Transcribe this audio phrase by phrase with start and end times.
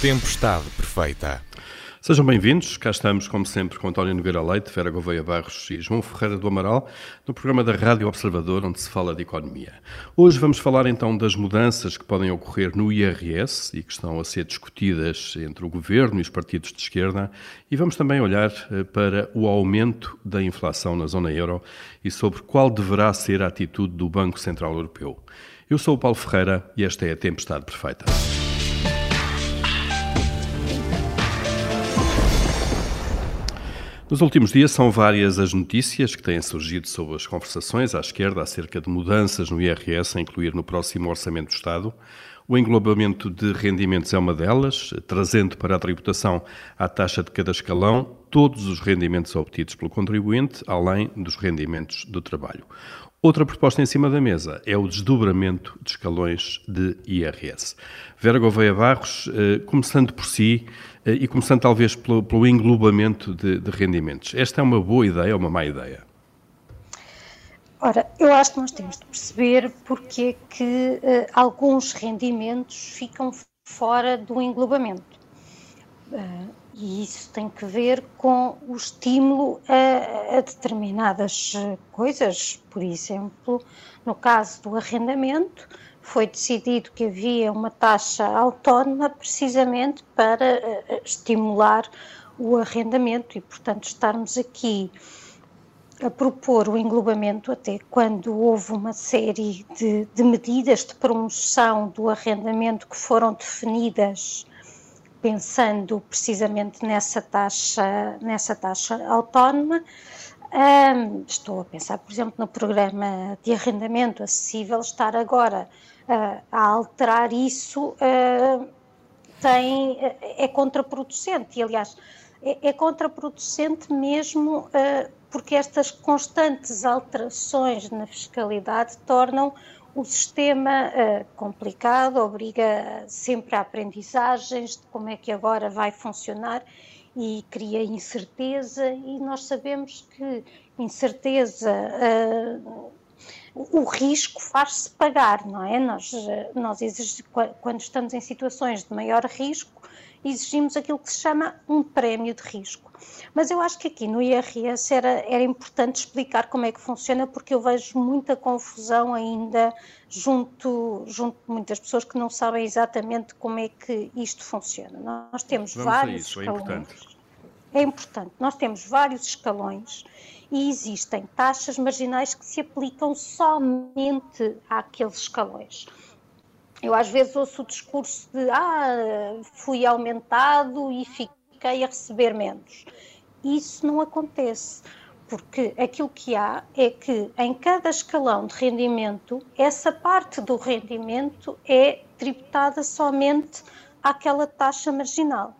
[0.00, 1.42] Tempestade Perfeita.
[2.00, 6.00] Sejam bem-vindos, cá estamos, como sempre, com António Nogueira Leite, Vera Gouveia Barros e João
[6.00, 6.88] Ferreira do Amaral,
[7.28, 9.74] no programa da Rádio Observador, onde se fala de economia.
[10.16, 14.24] Hoje vamos falar então das mudanças que podem ocorrer no IRS e que estão a
[14.24, 17.30] ser discutidas entre o Governo e os partidos de esquerda,
[17.70, 21.62] e vamos também olhar eh, para o aumento da inflação na zona euro
[22.02, 25.22] e sobre qual deverá ser a atitude do Banco Central Europeu.
[25.68, 28.06] Eu sou o Paulo Ferreira e esta é a Tempestade Perfeita.
[34.10, 38.42] Nos últimos dias são várias as notícias que têm surgido sobre as conversações à esquerda
[38.42, 41.94] acerca de mudanças no IRS a incluir no próximo Orçamento do Estado.
[42.48, 46.42] O englobamento de rendimentos é uma delas, trazendo para a tributação
[46.76, 52.20] à taxa de cada escalão todos os rendimentos obtidos pelo contribuinte, além dos rendimentos do
[52.20, 52.64] trabalho.
[53.22, 57.76] Outra proposta em cima da mesa é o desdobramento de escalões de IRS.
[58.18, 60.66] Vera Gouveia Barros, eh, começando por si,
[61.04, 64.34] e começando talvez pelo, pelo englobamento de, de, rendimentos.
[64.34, 66.04] Esta é uma boa ideia ou uma má ideia?
[67.80, 73.32] Ora, eu acho que nós temos de perceber porque é que uh, alguns rendimentos ficam
[73.64, 75.18] fora do englobamento.
[76.12, 81.54] Uh, e isso tem que ver com o estímulo a, a, determinadas
[81.92, 82.62] coisas.
[82.70, 83.62] Por exemplo,
[84.04, 85.68] no caso do arrendamento,
[86.02, 91.88] foi decidido que havia uma taxa autónoma precisamente para uh, estimular
[92.38, 94.90] o arrendamento e, portanto, estarmos aqui
[96.02, 102.08] a propor o englobamento até quando houve uma série de, de medidas de promoção do
[102.08, 104.46] arrendamento que foram definidas
[105.20, 109.84] pensando precisamente nessa taxa, nessa taxa autónoma.
[110.52, 115.68] Um, estou a pensar, por exemplo, no programa de arrendamento acessível, estar agora
[116.08, 118.68] uh, a alterar isso uh,
[119.40, 121.58] tem, é contraproducente.
[121.58, 121.96] E, aliás,
[122.42, 129.52] é, é contraproducente mesmo uh, porque estas constantes alterações na fiscalidade tornam
[129.94, 136.64] o sistema uh, complicado, obriga sempre a aprendizagens de como é que agora vai funcionar
[137.16, 140.44] e cria incerteza e nós sabemos que
[140.78, 142.92] incerteza uh,
[143.54, 145.78] o risco faz-se pagar, não é?
[145.78, 146.12] Nós,
[146.54, 147.24] nós exigimos,
[147.60, 149.82] quando estamos em situações de maior risco,
[150.24, 152.90] exigimos aquilo que se chama um prémio de risco.
[153.34, 157.26] Mas eu acho que aqui no IRS era, era importante explicar como é que funciona,
[157.26, 159.74] porque eu vejo muita confusão ainda
[160.08, 165.28] junto, junto de muitas pessoas que não sabem exatamente como é que isto funciona.
[165.32, 166.68] Nós temos Vamos vários isso, escalões.
[166.68, 167.18] É importante.
[167.72, 168.32] É importante.
[168.38, 170.04] Nós temos vários escalões
[170.50, 175.86] e existem taxas marginais que se aplicam somente àqueles escalões.
[176.82, 182.86] Eu às vezes ouço o discurso de ah, fui aumentado e fiquei a receber menos.
[183.44, 184.82] Isso não acontece,
[185.28, 191.58] porque aquilo que há é que em cada escalão de rendimento, essa parte do rendimento
[191.68, 193.62] é tributada somente
[194.02, 195.54] àquela taxa marginal.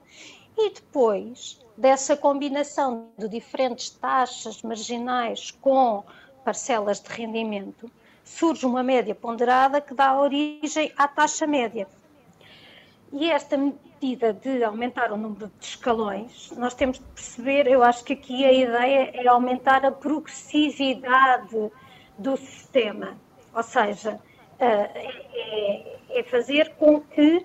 [0.56, 6.04] E depois dessa combinação de diferentes taxas marginais com
[6.44, 7.91] parcelas de rendimento,
[8.22, 11.88] surge uma média ponderada que dá origem à taxa média.
[13.10, 18.04] E esta medida de aumentar o número de escalões, nós temos de perceber, eu acho
[18.04, 21.70] que aqui a ideia é aumentar a progressividade
[22.19, 23.16] do sistema,
[23.54, 24.20] ou seja,
[24.58, 24.90] eh,
[25.32, 27.44] é, é fazer com que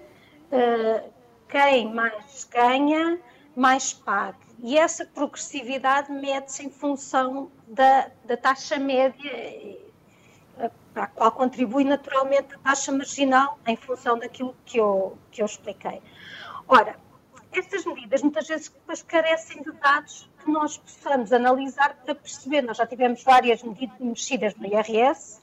[0.51, 1.03] eh,
[1.47, 3.17] quem mais ganha
[3.55, 4.37] mais pague.
[4.59, 11.83] E essa progressividade mede-se em função da, da taxa média eh, para a qual contribui
[11.83, 16.01] naturalmente a taxa marginal em função daquilo que eu, que eu expliquei.
[16.67, 16.97] Ora,
[17.51, 22.61] estas medidas muitas vezes depois carecem de dados que nós possamos analisar para perceber.
[22.61, 25.41] Nós já tivemos várias medidas mexidas no IRS,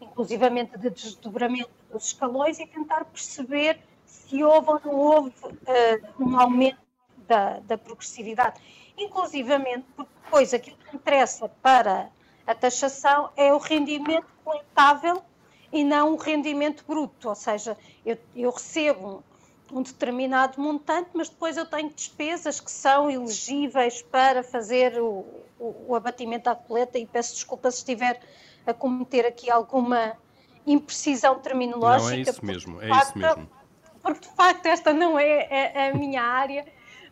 [0.00, 6.38] inclusivamente de desdobramento dos escalões, e tentar perceber se houve ou não houve uh, um
[6.38, 6.85] aumento
[7.26, 8.60] da, da progressividade.
[8.96, 12.10] Inclusivamente, porque depois aquilo que interessa para
[12.46, 15.22] a taxação é o rendimento coletável
[15.72, 19.24] e não o rendimento bruto, ou seja, eu, eu recebo
[19.70, 25.26] um, um, determinado montante, mas depois eu tenho despesas que são elegíveis para fazer o,
[25.58, 28.20] o, o abatimento à coleta e peço desculpa se estiver
[28.64, 30.16] a cometer aqui alguma
[30.66, 32.10] imprecisão terminológica.
[32.10, 33.50] Não, é isso mesmo, é facto, isso mesmo.
[34.02, 36.64] Porque de facto esta não é a, a minha área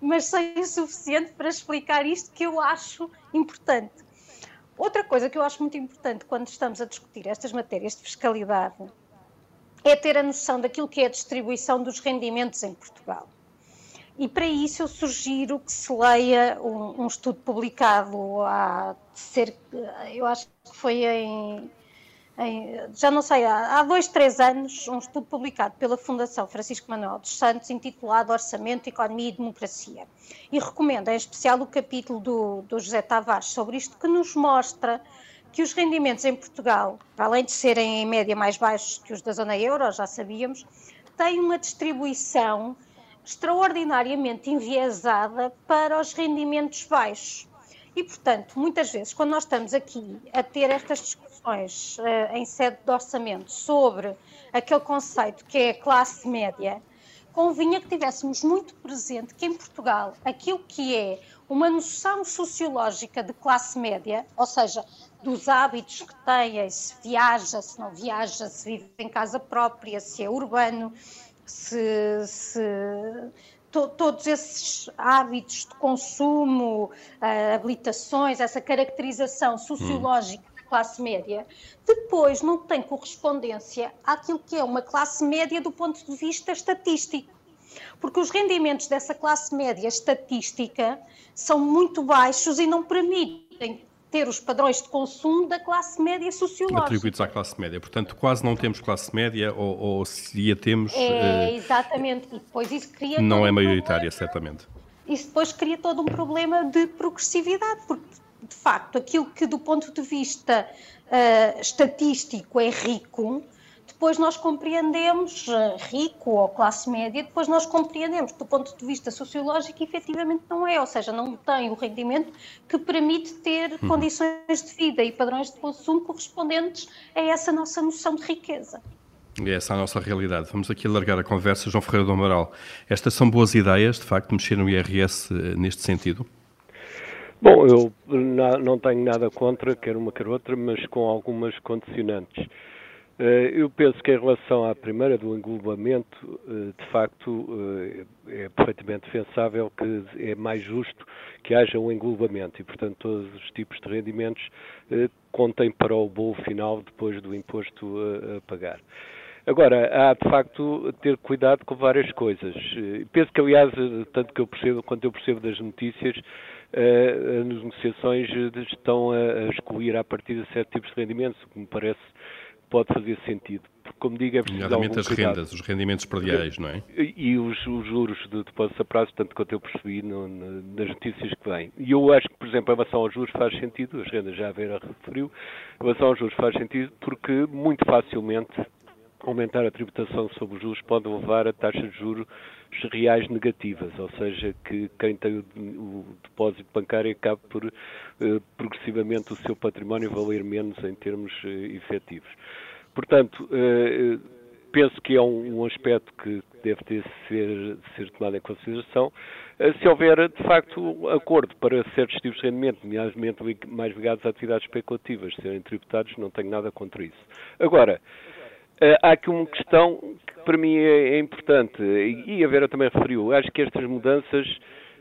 [0.04, 4.04] mas sei o suficiente para explicar isto que eu acho importante.
[4.76, 8.84] Outra coisa que eu acho muito importante quando estamos a discutir estas matérias de fiscalidade
[9.82, 13.26] é ter a noção daquilo que é a distribuição dos rendimentos em Portugal.
[14.18, 19.58] E para isso eu sugiro que se leia um, um estudo publicado há cerca,
[20.12, 21.70] eu acho que foi em,
[22.38, 26.90] em já não sei, há, há, dois, três anos, um estudo publicado pela Fundação Francisco
[26.90, 30.06] Manuel dos Santos, intitulado Orçamento, Economia e Democracia.
[30.50, 35.00] E recomendo em especial o capítulo do, do José Tavares sobre isto, que nos mostra
[35.52, 39.22] que os rendimentos em Portugal, para além de serem em média mais baixos que os
[39.22, 40.66] da zona euro, já sabíamos,
[41.16, 42.76] têm uma distribuição
[43.24, 47.48] extraordinariamente enviesada para os rendimentos baixos.
[47.96, 52.78] E, portanto, muitas vezes, quando nós estamos aqui a ter estas discussões uh, em sede
[52.84, 54.16] de orçamento sobre
[54.52, 56.80] aquele conceito que é a classe média,
[57.32, 63.32] convinha que tivéssemos muito presente que em Portugal aquilo que é uma noção sociológica de
[63.34, 64.84] classe média, ou seja,
[65.22, 70.22] dos hábitos que têm, se viaja, se não viaja, se vive em casa própria, se
[70.22, 70.92] é urbano,
[71.44, 72.60] se, se
[73.70, 80.53] to, todos esses hábitos de consumo, uh, habilitações, essa caracterização sociológica hum.
[80.53, 81.46] da classe média,
[81.86, 87.32] depois não tem correspondência àquilo que é uma classe média do ponto de vista estatístico.
[88.00, 90.98] Porque os rendimentos dessa classe média estatística
[91.32, 96.86] são muito baixos e não permitem ter os padrões de consumo da classe média sociológica.
[96.86, 97.78] Atribuídos à classe média.
[97.78, 100.92] Portanto, quase não temos classe média, ou, ou se a temos.
[100.94, 102.26] É, uh, exatamente.
[102.32, 103.20] E depois isso cria.
[103.20, 104.66] Não é maioritária, certamente.
[105.06, 108.06] Isso depois cria todo um problema de progressividade, porque,
[108.48, 110.68] de facto, aquilo que, do ponto de vista
[111.06, 113.42] uh, estatístico, é rico,
[113.86, 119.10] depois nós compreendemos, eh, rico ou classe média, depois nós compreendemos do ponto de vista
[119.10, 122.32] sociológico que efetivamente não é, ou seja, não tem o rendimento
[122.68, 123.88] que permite ter uhum.
[123.88, 128.82] condições de vida e padrões de consumo correspondentes a essa nossa noção de riqueza.
[129.42, 130.48] E essa é a nossa realidade.
[130.50, 132.52] Vamos aqui alargar a conversa, João Ferreira do Amaral.
[132.88, 136.26] Estas são boas ideias, de facto, mexer no IRS eh, neste sentido?
[137.44, 137.92] Bom, eu
[138.58, 142.48] não tenho nada contra, quer uma quer outra, mas com algumas condicionantes.
[143.18, 147.46] Eh, eu penso que em relação à primeira do englobamento, eh, de facto,
[148.28, 151.06] eh, é perfeitamente defensável que é mais justo
[151.42, 154.42] que haja um englobamento e, portanto, todos os tipos de rendimentos
[155.30, 157.98] contem para o bolo final depois do imposto
[158.38, 158.80] a pagar.
[159.46, 162.54] Agora, há de facto ter cuidado com várias coisas.
[163.12, 163.70] Penso que, aliás,
[164.12, 166.16] tanto que eu percebo, quanto eu percebo das notícias,
[166.72, 168.28] as negociações
[168.72, 172.00] estão a excluir a partir de certos tipos de rendimentos, o que me parece
[172.70, 173.62] pode fazer sentido.
[173.84, 175.34] Porque, como digo, é preciso Nomeadamente as cuidado.
[175.36, 176.82] rendas, os rendimentos prediais, não é?
[176.96, 181.32] E, os, os, juros de depósito a prazo, tanto quanto eu percebi no, nas notícias
[181.34, 181.70] que vêm.
[181.78, 184.48] E eu acho que, por exemplo, em relação aos juros faz sentido, as rendas já
[184.48, 185.30] a Vera referiu,
[185.80, 188.54] em relação aos juros faz sentido porque muito facilmente
[189.30, 192.26] aumentar a tributação sobre os juros pode levar a taxas de juros
[192.92, 199.36] reais negativas, ou seja, que quem tem o, depósito bancário acabe por eh, progressivamente o
[199.36, 202.28] seu património valer menos em termos eh, efetivos.
[202.94, 204.18] Portanto, eh,
[204.72, 209.12] penso que é um, um, aspecto que deve ter ser, ser tomado em consideração.
[209.80, 214.66] Se houver, de facto, acordo para certos tipos de rendimento, nomeadamente mais ligados a atividades
[214.66, 217.24] especulativas, serem tributados, não tenho nada contra isso.
[217.60, 218.00] Agora,
[219.02, 223.32] há aqui uma questão que para mim é, é importante, e a Vera também referiu,
[223.32, 224.46] acho que estas mudanças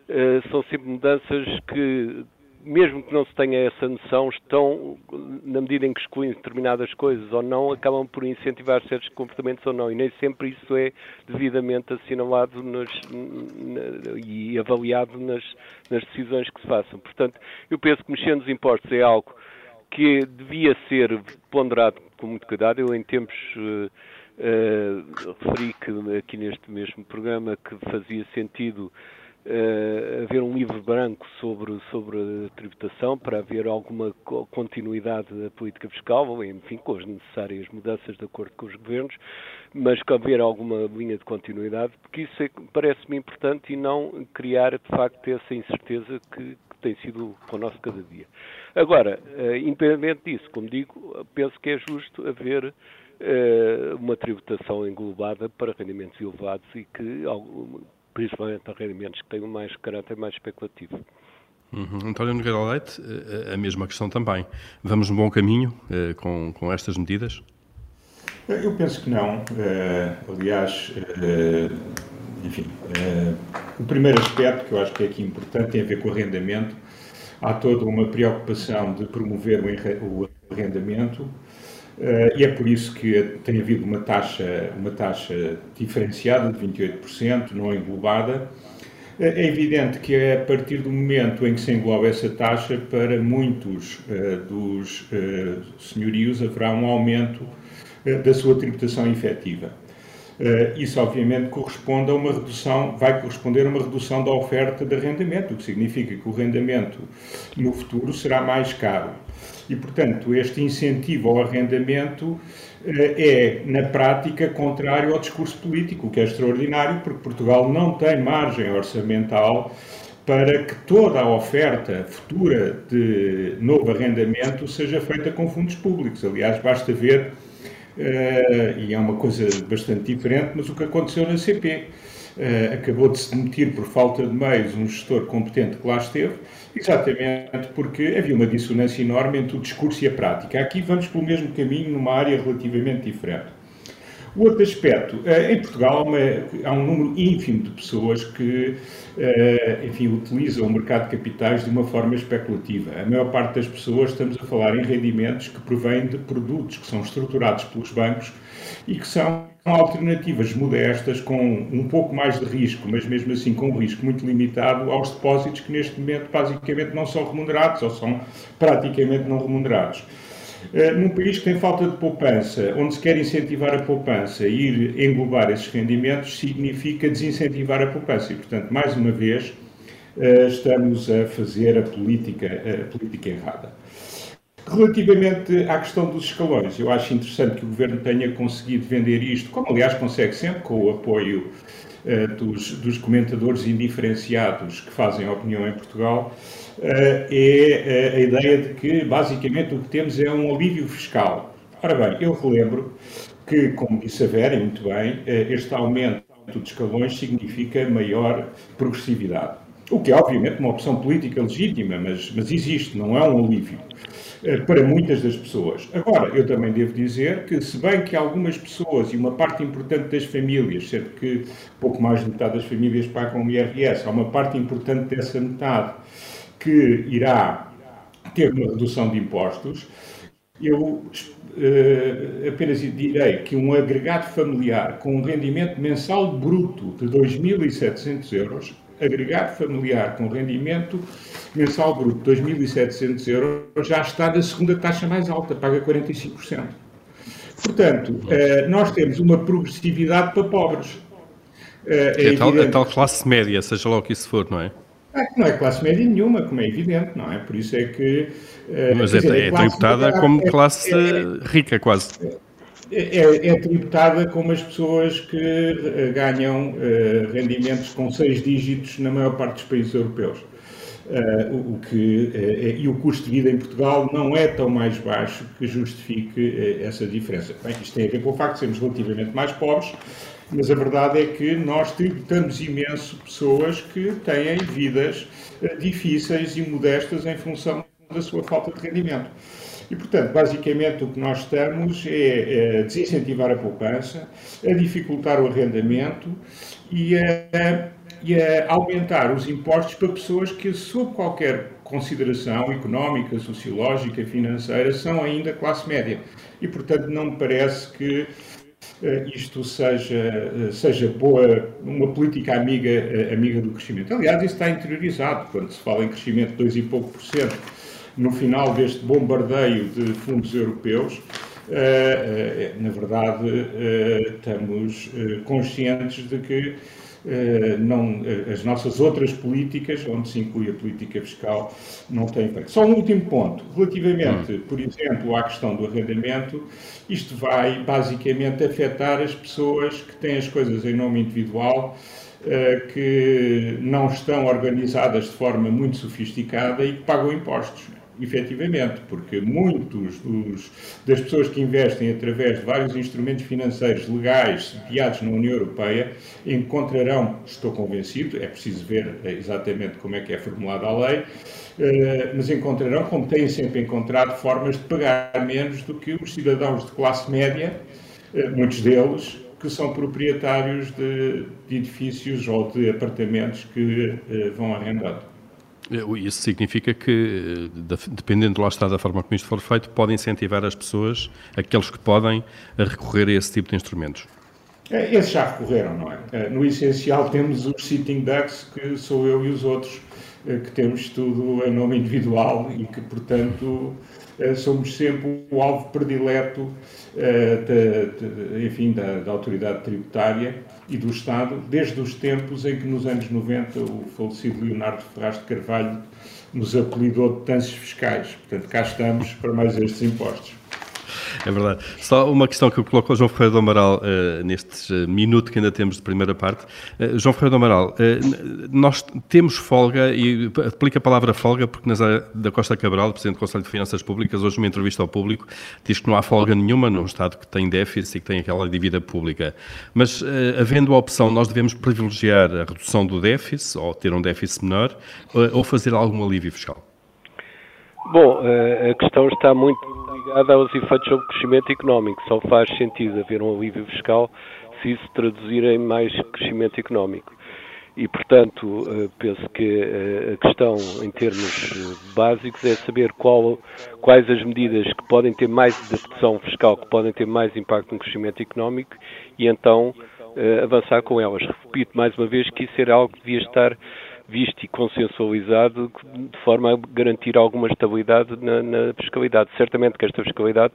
[0.10, 2.26] uh, são sempre mudanças que
[2.66, 4.98] mesmo que não se tenha essa noção, estão,
[5.44, 9.74] na medida em que excluem determinadas coisas ou não, acabam por incentivar certos comportamentos ou
[9.74, 9.92] não.
[9.92, 10.92] E nem sempre isso é
[11.28, 15.44] devidamente assinalado nas, na, e avaliado nas,
[15.90, 17.00] nas decisões que se façam.
[17.00, 17.40] Portanto,
[17.70, 19.36] eu penso que mexer nos impostos é algo
[19.94, 21.22] que devia ser
[21.52, 22.80] ponderado com muito cuidado.
[22.80, 23.92] Eu, em tempos, uh,
[24.40, 28.92] uh, referi que aqui neste mesmo programa que fazia sentido
[29.46, 34.12] uh, haver um livro branco sobre, sobre a tributação para haver alguma
[34.50, 39.16] continuidade da política fiscal, enfim, com as necessárias mudanças de acordo com os governos,
[39.76, 44.72] mas que haver alguma linha de continuidade, porque isso é, parece-me importante e não criar,
[44.72, 48.28] de facto, essa incerteza que, tem sido connosco cada dia.
[48.76, 55.50] Agora, uh, independente disso, como digo, penso que é justo haver uh, uma tributação englobada
[55.50, 57.24] para rendimentos elevados e que
[58.14, 61.00] principalmente a rendimentos que têm mais caráter mais especulativo.
[61.74, 62.10] Uhum.
[62.10, 64.46] António Nogueira Leite, eh, a mesma questão também.
[64.84, 67.42] Vamos no bom caminho uh, com, com estas medidas?
[68.48, 69.38] Eu penso que não.
[69.38, 72.13] Uh, aliás, uh,
[72.44, 72.66] enfim,
[73.80, 76.12] o primeiro aspecto que eu acho que é aqui importante tem a ver com o
[76.12, 76.76] arrendamento.
[77.42, 79.62] Há toda uma preocupação de promover
[80.02, 81.28] o arrendamento
[81.98, 87.52] Uh, e é por isso que tem havido uma taxa, uma taxa diferenciada de 28%,
[87.52, 88.50] não englobada,
[89.20, 93.22] É evidente que é a partir do momento em que se engloba essa taxa, para
[93.22, 99.72] muitos uh, dos uh, senhorios haverá um aumento uh, da sua tributação efetiva.
[100.76, 105.54] Isso, obviamente, corresponde a uma redução, vai corresponder a uma redução da oferta de arrendamento,
[105.54, 107.00] o que significa que o arrendamento
[107.56, 109.12] no futuro será mais caro.
[109.70, 112.40] E, portanto, este incentivo ao arrendamento
[112.86, 118.20] é, na prática, contrário ao discurso político, o que é extraordinário, porque Portugal não tem
[118.22, 119.74] margem orçamental
[120.26, 126.24] para que toda a oferta futura de novo arrendamento seja feita com fundos públicos.
[126.24, 127.32] Aliás, basta ver,
[127.98, 131.88] uh, e é uma coisa bastante diferente, mas o que aconteceu na CP.
[132.36, 135.98] Uh, eh, acabou de se demitir por falta de meios um gestor competente que lá
[135.98, 136.34] esteve,
[136.76, 140.60] Exatamente, porque havia uma dissonância enorme entre o discurso e a prática.
[140.60, 143.46] Aqui vamos pelo mesmo caminho numa área relativamente diferente.
[144.36, 148.78] O outro aspecto, eh, em Portugal há, uma, há, um número ínfimo de pessoas que,
[149.16, 153.00] eh, enfim, utilizam o mercado de capitais de uma forma especulativa.
[153.00, 156.88] A maior parte das pessoas, estamos a falar em rendimentos que provêm de produtos que
[156.88, 158.34] são estruturados pelos bancos
[158.88, 161.40] e que são alternativas modestas, com
[161.72, 165.62] um pouco mais de risco, mas mesmo assim com um risco muito limitado aos depósitos
[165.62, 168.20] que neste momento basicamente não são remunerados ou são
[168.58, 170.04] praticamente não remunerados.
[170.74, 174.54] Eh, num país que tem falta de poupança, onde se quer incentivar a poupança e
[174.54, 178.34] ir englobar esses rendimentos, significa desincentivar a poupança.
[178.34, 179.54] E, portanto, mais uma vez,
[180.18, 183.74] eh, estamos a fazer a política, a política errada.
[184.66, 189.50] Relativamente à questão dos escalões, eu acho interessante que o Governo tenha conseguido vender isto,
[189.50, 191.52] como aliás consegue sempre, com o apoio
[192.06, 196.34] uh, dos, dos, comentadores indiferenciados que fazem opinião em Portugal,
[196.78, 201.56] uh, é uh, a ideia de que basicamente o que temos é um alívio fiscal.
[201.82, 202.98] Ora bem, eu relembro
[203.46, 209.63] que, como disse a Vera, muito bem, este aumento de escalões significa maior progressividade.
[209.92, 213.80] O que é, obviamente, uma opção política legítima, mas, mas existe, não é um alívio.
[214.44, 215.88] Eh, para muitas das pessoas.
[215.94, 220.10] Agora, eu também devo dizer que, se bem que algumas pessoas e uma parte importante
[220.10, 221.46] das famílias, sendo que
[221.80, 225.94] pouco mais de metade das famílias pagam o IRS, há uma parte importante dessa metade
[226.60, 227.72] que irá
[228.36, 229.88] ter uma redução de impostos,
[230.62, 238.34] eu uh, apenas direi que um agregado familiar com um rendimento mensal bruto de 2.700
[238.34, 241.00] euros agregado familiar com rendimento
[241.56, 246.64] mensal bruto de 2.700 euros já está na segunda taxa mais alta, paga 45%.
[247.64, 250.98] Portanto, eh, nós temos uma progressividade para pobres.
[251.86, 254.60] Eh, é, é, tal, é tal classe média, seja lá o que isso for, não
[254.60, 254.72] é?
[255.16, 257.38] É, não é classe média nenhuma, como é evidente, não é?
[257.38, 258.30] Por isso é que.
[258.68, 260.92] Uh, Mas é, dizer, é, é tributada como é, classe
[261.44, 262.10] rica, quase
[262.96, 269.10] é, é, tributada como as pessoas que uh, ganham uh, rendimentos com seis dígitos na
[269.10, 270.40] maior parte dos países europeus.
[271.06, 274.98] Uh, o, que, é, e o custo de vida em Portugal não é tão mais
[275.00, 277.54] baixo que justifique essa diferença.
[277.64, 279.94] Bem, isto tem a ver com o facto de sermos relativamente mais pobres,
[280.50, 285.28] mas a verdade é que nós tributamos imenso pessoas que têm vidas
[285.80, 287.84] difíceis e modestas em função
[288.14, 289.30] da sua falta de rendimento.
[289.90, 294.28] E, portanto, basicamente o que nós estamos é, é desincentivar a poupança,
[294.66, 296.30] a dificultar o arrendamento
[296.92, 297.90] e a,
[298.24, 305.24] e a aumentar os impostos para pessoas que, sob qualquer consideração económica, sociológica, financeira, são
[305.24, 306.20] ainda classe média.
[306.62, 308.22] E, portanto, não me parece que
[309.02, 314.14] uh, isto seja, uh, seja boa, uma política amiga, uh, amiga do crescimento.
[314.14, 317.73] Aliás, isso está interiorizado, quando se fala em crescimento de 2 e pouco por cento
[318.18, 321.22] no final deste bombardeio de fundos europeus,
[321.70, 325.10] eh, eh, na verdade, eh, estamos
[325.46, 326.76] conscientes de que
[327.80, 331.74] não, as nossas outras políticas, onde se inclui a política fiscal,
[332.10, 332.70] não têm efeito.
[332.70, 333.64] Só um último ponto.
[333.74, 334.62] Relativamente, hum.
[334.68, 336.68] por exemplo, à questão do arrendamento,
[337.10, 341.98] isto vai basicamente afetar as pessoas que têm as coisas em nome individual
[342.92, 347.84] que não estão organizadas de forma muito sofisticada e que pagam impostos
[348.22, 350.72] efetivamente, porque muitos dos,
[351.06, 356.12] das pessoas que investem através de vários instrumentos financeiros legais sediados na União Europeia
[356.46, 361.24] encontrarão, estou convencido, é preciso ver exatamente como é que é formulada a lei,
[361.80, 366.86] eh, mas encontrarão, como têm sempre encontrado, formas de pagar menos do que os cidadãos
[366.86, 367.74] de classe média,
[368.34, 374.76] eh, muitos deles, que são proprietários de, de edifícios ou de apartamentos que eh, vão
[374.76, 375.33] arrendando.
[375.92, 377.70] Isso significa que,
[378.10, 382.00] dependendo lá está da forma como isto for feito, pode incentivar as pessoas, aqueles que
[382.00, 382.44] podem,
[382.78, 384.26] a recorrer a esse tipo de instrumentos.
[384.90, 386.20] É, esses já recorreram, não é?
[386.32, 386.50] é?
[386.50, 390.02] No essencial temos os sitting ducks, que sou eu e os outros,
[390.48, 393.96] é, que temos tudo a nome individual e que, portanto,
[394.56, 396.70] somos sempre o alvo predileto,
[398.66, 400.56] enfim, da, da, autoridade tributária
[400.90, 405.38] e do Estado, desde os tempos em que, nos anos 90, o falecido Leonardo Ferraz
[405.38, 406.02] de Carvalho
[406.54, 408.38] nos apelidou de tansos fiscais.
[408.48, 410.63] Portanto, cá estamos para mais estes impostos.
[411.46, 411.84] É verdade.
[412.00, 415.52] Só uma questão que eu coloco ao João Ferreira do Amaral uh, neste uh, minuto
[415.52, 416.66] que ainda temos de primeira parte.
[417.00, 417.96] Uh, João Ferreira do Amaral,
[418.72, 423.40] nós temos folga, e aplica a palavra folga porque Nazaré da Costa Cabral, Presidente do
[423.40, 425.46] Conselho de Finanças Públicas, hoje numa entrevista ao público,
[425.84, 428.70] diz que não há folga nenhuma num Estado que tem déficit e que tem aquela
[428.70, 429.54] dívida pública.
[429.94, 430.24] Mas,
[430.60, 434.98] havendo a opção, nós devemos privilegiar a redução do déficit, ou ter um déficit menor,
[435.52, 436.93] ou fazer algum alívio fiscal?
[438.12, 439.80] Bom, a questão está muito
[440.14, 442.22] ligada aos efeitos sobre o crescimento económico.
[442.28, 444.30] Só faz sentido haver um alívio fiscal
[444.82, 447.34] se isso traduzir em mais crescimento económico.
[447.96, 453.60] E, portanto, eh, penso que eh, a questão, em termos eh, básicos, é saber qual,
[454.02, 458.00] quais as medidas que podem ter mais adaptação fiscal, que podem ter mais impacto no
[458.00, 458.96] crescimento económico
[459.38, 459.94] e então
[460.64, 461.44] avançar com elas.
[461.64, 463.78] Repito mais uma vez que isso era algo que devia estar
[464.28, 469.50] visto e consensualizado de forma a garantir alguma estabilidade na, na, fiscalidade.
[469.58, 470.74] Certamente que esta fiscalidade,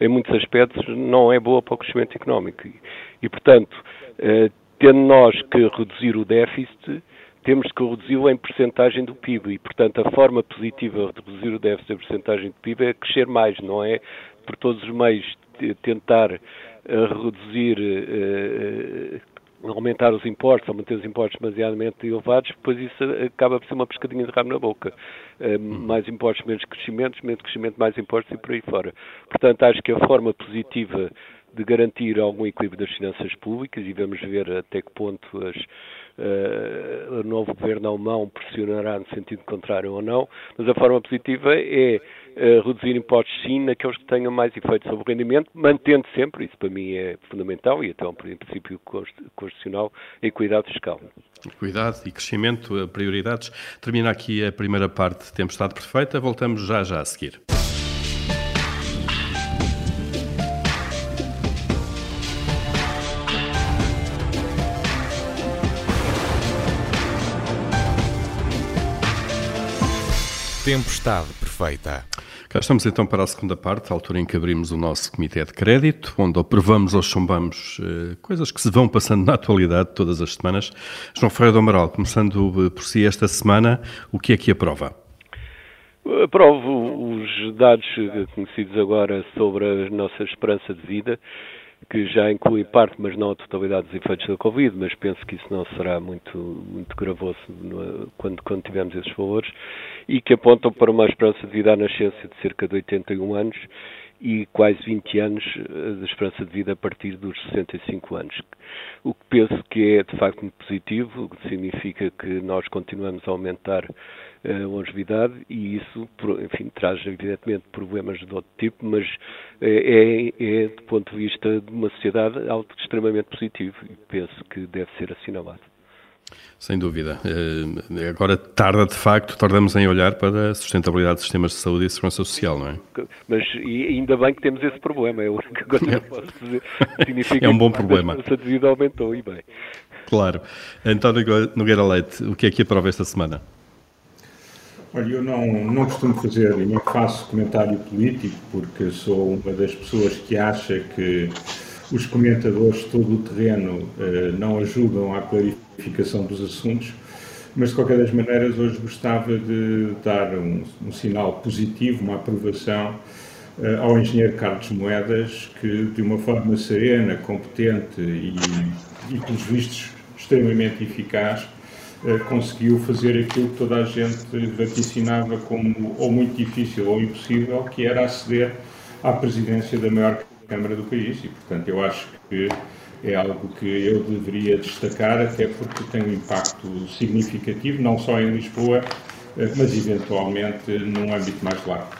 [0.00, 2.66] em muitos aspectos, não é boa para o crescimento económico.
[2.66, 2.74] E,
[3.22, 3.76] e portanto,
[4.18, 7.02] eh, tendo nós que reduzir o déficit,
[7.44, 11.58] temos que reduzi-lo em percentagem do PIB e, portanto, a forma positiva de reduzir o
[11.58, 14.00] déficit em percentagem do PIB é crescer mais, não é
[14.46, 15.26] por todos os meios
[15.82, 16.40] tentar eh,
[16.88, 19.20] reduzir eh,
[19.64, 23.86] aumentar os impostos, ou manter os impostos demasiadamente elevados, depois isso acaba por ser uma
[23.86, 24.92] pescadinha de rabo na boca.
[25.40, 28.94] Uh, mais impostos, menos crescimentos, menos crescimento, mais impostos e por aí fora.
[29.28, 31.10] Portanto, acho que a forma positiva
[31.52, 37.20] de garantir algum equilíbrio das finanças públicas, e vamos ver até que ponto as, uh,
[37.20, 42.00] o novo governo alemão pressionará no sentido contrário ou não, mas a forma positiva é
[42.36, 46.56] uh, reduzir impostos sim naqueles que tenham mais efeito sobre o rendimento, mantendo sempre, isso
[46.58, 48.80] para mim é fundamental e até um princípio
[49.36, 51.00] constitucional, a equidade fiscal.
[51.46, 53.50] Equidade e crescimento, eh, prioridades.
[53.80, 57.40] Termina aqui a primeira parte de Tempestade Perfeita, voltamos já já a seguir.
[70.70, 72.04] Tempestade perfeita.
[72.48, 75.44] Cá estamos então para a segunda parte, a altura em que abrimos o nosso Comitê
[75.44, 80.22] de Crédito, onde aprovamos ou chumbamos eh, coisas que se vão passando na atualidade todas
[80.22, 80.70] as semanas.
[81.12, 84.94] João Ferreira do Amaral, começando eh, por si esta semana, o que é que aprova?
[86.22, 87.86] Aprovo os dados
[88.36, 91.18] conhecidos agora sobre a nossa esperança de vida
[91.90, 95.34] que já inclui parte, mas não a totalidade dos efeitos da Covid, mas penso que
[95.34, 97.36] isso não será muito, muito gravoso
[98.16, 99.50] quando, quando tivermos esses valores,
[100.08, 103.56] e que apontam para uma esperança de vida à nascença de cerca de 81 anos
[104.20, 108.40] e quase 20 anos eh, de esperança de vida a partir dos 65 anos.
[109.02, 113.26] O que penso que é de facto muito positivo, o que significa que nós continuamos
[113.26, 113.88] a aumentar
[114.44, 116.08] a longevidade e isso,
[116.42, 119.06] enfim, traz evidentemente problemas de outro tipo, mas
[119.60, 124.44] é, é, é do ponto de vista de uma sociedade algo extremamente positivo e penso
[124.44, 125.60] que deve ser assinalado.
[126.58, 127.18] Sem dúvida.
[127.24, 131.86] Eh, agora tarda, de facto, tardamos em olhar para a sustentabilidade dos sistemas de saúde
[131.86, 132.78] e segurança social, não é?
[133.26, 136.62] Mas ainda bem que temos esse problema, é a única coisa que eu posso dizer.
[137.04, 138.16] Significa é um bom problema.
[138.16, 139.42] Que a de vida aumentou e bem.
[140.06, 140.40] Claro.
[140.84, 143.40] António Nogueira Leite, o que é que aprova esta semana?
[144.92, 150.14] Olha, eu não, não costumo fazer nem faço comentário político, porque sou uma das pessoas
[150.14, 151.28] que acha que
[151.92, 156.92] os comentadores todo o terreno eh, não ajudam à clarificação dos assuntos,
[157.54, 162.96] mas de qualquer das maneiras hoje gostava de dar um, um sinal positivo, uma aprovação
[163.62, 168.34] eh, ao engenheiro Carlos Moedas, que de uma forma serena, competente e,
[169.08, 171.46] e pelos vistos, extremamente eficaz,
[172.28, 174.16] conseguiu fazer aquilo que toda a gente
[174.56, 178.52] vaticinava como ou muito difícil ou impossível, que era aceder
[179.02, 182.48] à presidência da maior Câmara do país e, portanto, eu acho que
[183.04, 188.30] é algo que eu deveria destacar, até porque tem um impacto significativo, não só em
[188.30, 188.80] Lisboa,
[189.38, 191.99] eh, mas eventualmente num âmbito mais largo.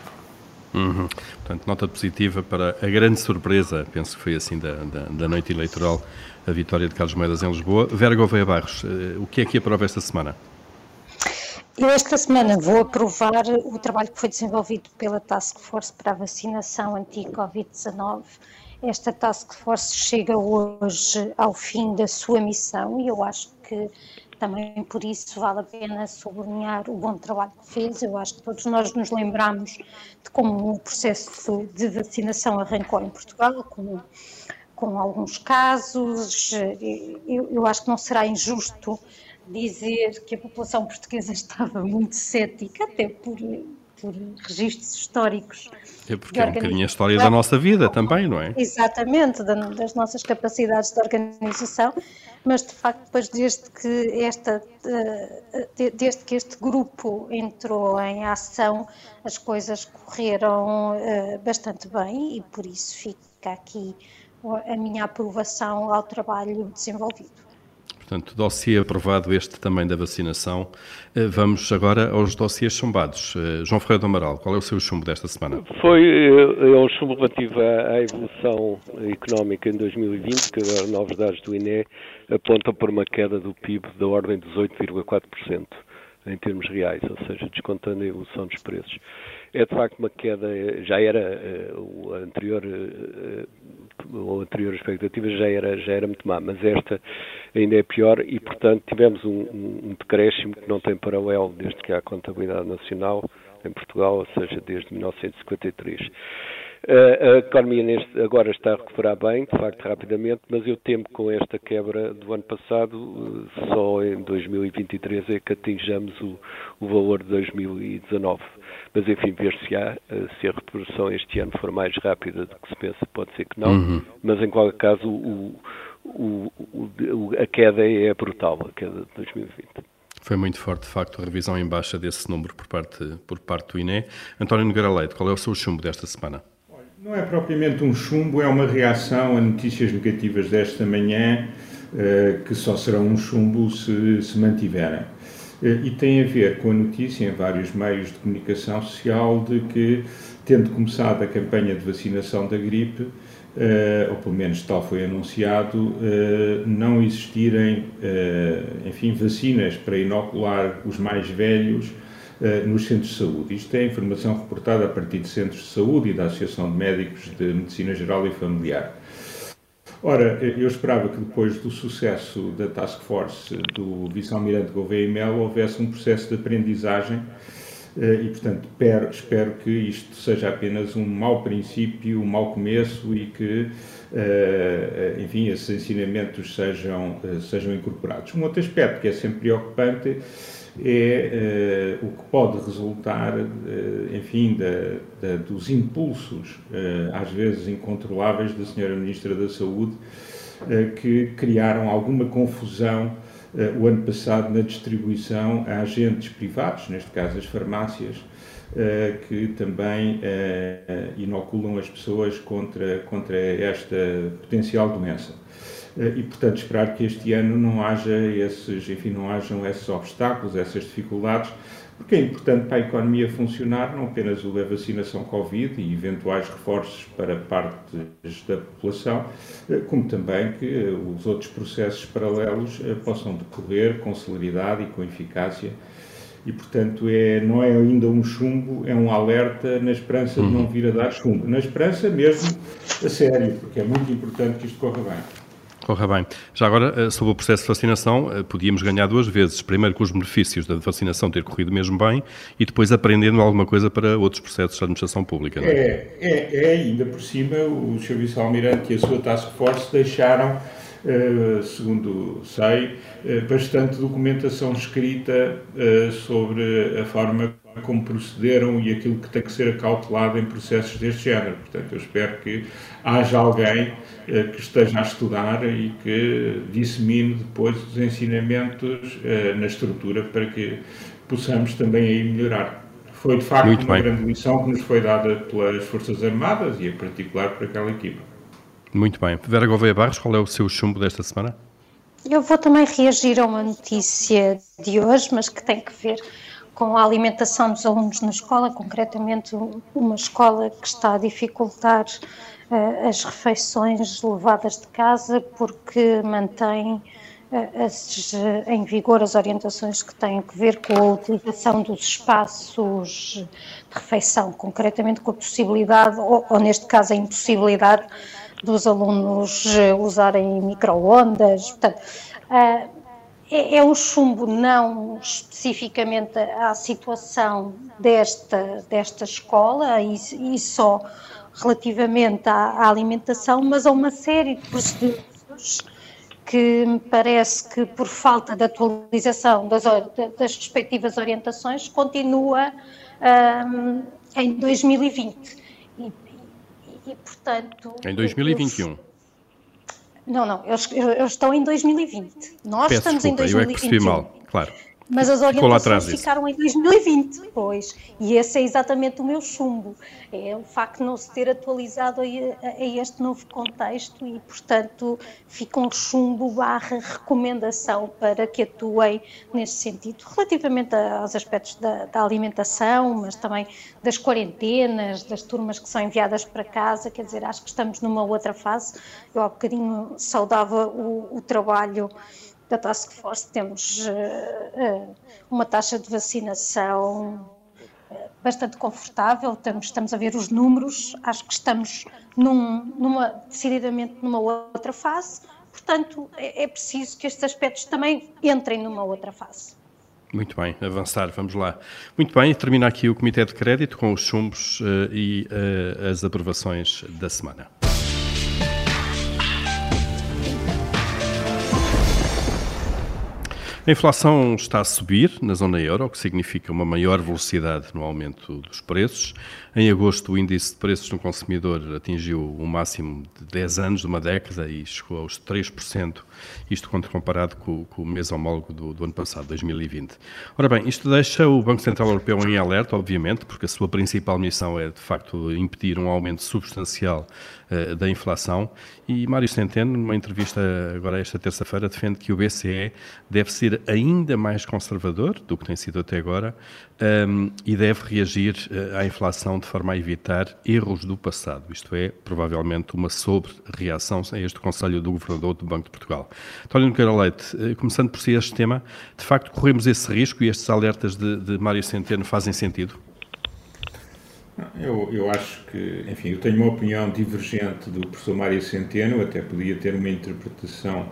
[0.72, 1.09] Uhum.
[1.09, 5.52] Portanto, nota positiva para a grande surpresa, penso que foi assim da, da, da noite
[5.52, 6.00] eleitoral,
[6.46, 7.87] a vitória de Carlos Moedas em Lisboa.
[7.87, 10.37] Vera Gouveia Barros, eh, o que é que aprova esta semana?
[11.76, 16.14] Eu esta semana vou aprovar o trabalho que foi desenvolvido pela Task Force para a
[16.14, 18.22] vacinação anti-Covid-19
[18.83, 23.90] esta task force chega hoje ao fim da sua missão e eu acho que
[24.40, 28.03] também por isso vale a pena sublinhar o bom trabalho que fez.
[28.03, 33.11] Eu acho que todos nós nos lembramos de como o processo de vacinação arrancou em
[33.11, 33.62] Portugal,
[34.74, 36.53] com, alguns casos.
[37.29, 38.98] Eu, eu acho que não será injusto
[39.46, 43.37] dizer que a população portuguesa estava muito cética, até por,
[44.00, 44.14] por
[44.46, 45.70] registros históricos.
[46.08, 48.54] É porque é um bocadinho a história da nossa vida também, não é?
[48.56, 51.92] Exatamente, das nossas capacidades de organização,
[52.44, 58.88] mas de facto depois desde que, esta, eh, desde que este grupo entrou em ação,
[59.24, 63.94] as coisas correram eh, bastante bem e por isso fica aqui
[64.66, 67.49] a minha aprovação ao trabalho desenvolvido.
[68.11, 70.66] Portanto, dossiê aprovado este também da vacinação.
[71.14, 73.37] Eh, vamos agora aos dossiês chumbados.
[73.37, 75.62] Eh, João Ferreira do Amaral, qual é o seu chumbo desta semana?
[75.81, 81.55] Foi é um chumbo relativo à evolução económica em 2020, que agora novos dados do
[81.55, 81.87] INE
[82.29, 85.68] apontam para uma queda do PIB da ordem dos 8,4%
[86.27, 88.99] em termos reais, ou seja, descontando a evolução dos preços.
[89.52, 90.48] É de facto uma queda,
[90.84, 92.62] já era o anterior
[94.12, 97.00] ou anterior expectativa já era, já era muito má, mas esta
[97.54, 101.92] ainda é pior e, portanto, tivemos um, um decréscimo que não tem paralelo desde que
[101.92, 103.28] há a contabilidade nacional
[103.64, 106.00] em Portugal, ou seja, desde 1953.
[106.88, 111.12] A economia neste, agora está a recuperar bem, de facto, rapidamente, mas eu temo que
[111.12, 116.38] com esta quebra do ano passado, só em 2023 é que atinjamos o,
[116.80, 118.42] o valor de 2019.
[118.94, 119.96] Mas, enfim, ver-se-á
[120.40, 123.61] se a reprodução este ano for mais rápida do que se pensa, pode ser que
[123.61, 124.03] não, uhum.
[124.22, 125.61] mas em qualquer caso, o,
[126.05, 129.85] o, o, a queda é brutal, a queda de 2020.
[130.22, 133.72] Foi muito forte, de facto, a revisão em baixa desse número por parte, por parte
[133.72, 134.05] do INE.
[134.38, 136.42] António Nogueira Leite, qual é o seu chumbo desta semana?
[137.03, 141.48] Não é propriamente um chumbo, é uma reação a notícias negativas desta manhã,
[141.96, 145.07] eh, que só serão um chumbo se se mantiverem.
[145.62, 149.61] Eh, e tem a ver com a notícia em vários meios de comunicação social de
[149.61, 150.05] que,
[150.44, 153.09] tendo começado a campanha de vacinação da gripe,
[153.57, 155.94] eh, ou pelo menos tal foi anunciado,
[156.66, 157.87] não existirem,
[158.87, 161.90] enfim, vacinas para inocular os mais velhos
[162.42, 163.55] eh, nos centros de saúde.
[163.55, 167.31] Isto é informação reportada a partir de centros de saúde e da Associação de Médicos
[167.37, 168.99] de Medicina Geral e Familiar.
[170.02, 175.40] Ora, eu esperava que depois do sucesso da Task Force do Vice-Almirante Gouveia e Melo
[175.40, 177.22] houvesse um processo de aprendizagem
[178.00, 178.66] eh, e, portanto,
[179.10, 183.70] espero que isto seja apenas um mau princípio, um mau começo e que,
[184.14, 188.34] eh, enfim, esses ensinamentos sejam, sejam incorporados.
[188.34, 190.16] Um outro aspecto que é sempre preocupante
[190.78, 197.68] é uh, o que pode resultar, uh, enfim, da, da, dos impulsos, uh, às vezes
[197.68, 199.96] incontroláveis, da Senhora Ministra da Saúde,
[200.96, 203.16] que criaram alguma confusão
[203.80, 208.16] o ano passado na distribuição a agentes privados, neste caso as farmácias,
[209.26, 210.20] que também
[211.16, 213.96] inoculam as pessoas contra, contra esta
[214.42, 215.33] potencial doença.
[215.98, 220.57] Eh, e, portanto, esperar que este ano não haja esses, enfim, não hajam esses obstáculos,
[220.57, 221.50] essas dificuldades,
[221.98, 226.48] porque é importante para a economia funcionar não apenas o da vacinação Covid e eventuais
[226.48, 229.26] reforços para partes da população,
[229.68, 235.03] eh, como também que eh, os outros processos paralelos possam decorrer com celeridade e com
[235.03, 235.70] eficácia.
[236.46, 240.61] E, portanto, é, não é ainda um chumbo, é um alerta na esperança de não
[240.61, 240.68] uhum.
[240.68, 241.46] vir a dar chumbo.
[241.46, 242.59] Na esperança mesmo
[243.05, 245.39] a sério, porque é muito importante que isto corra bem.
[245.90, 246.26] Corra bem.
[246.55, 249.61] Já agora, eh, sobre o processo de vacinação, eh, podíamos ganhar duas vezes.
[249.61, 252.22] Primeiro, com os benefícios da vacinação ter corrido mesmo bem
[252.61, 255.59] e depois aprendendo alguma coisa para outros processos de administração pública.
[255.59, 255.66] É?
[255.66, 256.18] é?
[256.20, 258.18] É, é, ainda por cima, o Sr.
[258.18, 260.61] Vice-Almirante e a sua Task Force deixaram,
[261.05, 262.96] eh, segundo sei,
[263.48, 265.61] bastante documentação escrita
[266.12, 271.24] sobre a forma como procederam e aquilo que tem que ser acautelado em processos deste
[271.24, 271.56] género.
[271.56, 272.64] Portanto, eu espero que
[273.04, 273.92] haja alguém
[274.28, 280.46] eh, que esteja a estudar e que dissemine depois os ensinamentos eh, na estrutura para
[280.46, 280.78] que
[281.28, 282.84] possamos também aí melhorar.
[283.12, 284.02] Foi de facto Muito uma bem.
[284.02, 288.22] grande lição que nos foi dada pelas Forças Armadas e em particular por aquela equipa.
[288.92, 289.38] Muito bem.
[289.46, 291.56] Vera Gouveia Barros, qual é o seu chumbo desta semana?
[292.28, 296.16] Eu vou também reagir a uma notícia de hoje, mas que tem que ver
[296.80, 299.54] com a alimentação dos alunos na escola, concretamente
[299.94, 306.94] uma escola que está a dificultar uh, as refeições levadas de casa porque mantém
[307.52, 312.00] uh, as, uh, em vigor as orientações que têm a ver com a utilização dos
[312.00, 313.46] espaços de
[313.90, 318.06] refeição, concretamente com a possibilidade, ou, ou neste caso a impossibilidade,
[318.64, 319.66] dos alunos
[319.98, 321.70] usarem microondas.
[321.72, 322.00] Portanto,
[323.50, 331.00] é, é um chumbo não especificamente à situação desta, desta escola e, e só
[331.54, 335.80] relativamente à, à, alimentação, mas a uma série de procedimentos
[336.46, 342.72] que me parece que, por falta de atualização das, das respectivas orientações, continua
[343.66, 344.02] um,
[344.34, 345.58] em 2020.
[345.98, 346.12] E, e,
[347.06, 347.94] e, portanto.
[348.04, 349.10] Em 2021.
[350.26, 352.59] Não, não, eles, eles, estão em 2020.
[352.64, 353.59] Nós Peço estamos desculpa, em 2021.
[353.59, 354.72] Eu é que percebi mal, claro.
[355.11, 357.96] Mas as orientações ficaram em 2020, pois.
[358.20, 359.96] E esse é exatamente o meu chumbo.
[360.33, 365.18] É o facto de não se ter atualizado a, a este novo contexto e, portanto,
[365.49, 369.20] fica um chumbo barra recomendação para que atuem
[369.53, 373.66] nesse sentido, relativamente aos aspectos da, da, alimentação, mas também
[374.05, 378.23] das quarentenas, das turmas que são enviadas para casa, quer dizer, acho que estamos numa
[378.23, 378.94] outra fase.
[379.35, 382.09] Eu há bocadinho saudava o, o trabalho
[382.70, 385.14] da Task Force temos uh,
[385.50, 387.50] uma taxa de vacinação
[388.11, 392.04] eh, bastante confortável, estamos, estamos a ver os números, acho que estamos
[392.37, 398.83] num, numa, decididamente numa outra fase, portanto é, é preciso que estes aspectos também entrem
[398.83, 399.74] numa outra fase.
[400.33, 401.76] Muito bem, avançar, vamos lá.
[402.16, 406.22] Muito bem, termina aqui o Comitê de Crédito com os chumbos uh, e uh, as
[406.22, 407.66] aprovações da semana.
[413.86, 418.02] A inflação está a subir na zona euro, o que significa uma maior velocidade no
[418.02, 419.32] aumento dos preços.
[419.74, 424.06] Em agosto, o índice de preços no consumidor atingiu um máximo de 10 anos, de
[424.06, 426.18] uma década, e chegou aos 3%,
[426.70, 430.16] isto quando comparado com, com o mês homólogo do, do, ano passado, 2020.
[430.57, 434.38] Ora bem, isto deixa o Banco Central Europeu em alerta, obviamente, porque a sua principal
[434.38, 437.26] missão é, de facto, impedir um aumento substancial
[437.70, 438.70] uh, da inflação.
[439.09, 440.61] E Mário Centeno, numa entrevista
[440.94, 442.92] agora esta terça-feira, defende que o BCE
[443.29, 446.55] deve ser ainda mais conservador do que tem sido até agora
[447.00, 451.94] um, e deve reagir uh, à inflação de forma a evitar erros do passado, isto
[451.94, 456.30] é, provavelmente uma sobre-reação a este Conselho do Governador do Banco de Portugal.
[456.64, 458.82] António Nogueira Leite, uh, começando por si este tema,
[459.16, 462.94] de facto corremos esse risco e estes alertas de, de Mário Centeno fazem sentido?
[464.78, 469.40] Eu, eu acho que, enfim, eu tenho uma opinião divergente do professor Mário Centeno, até
[469.40, 471.08] podia ter uma interpretação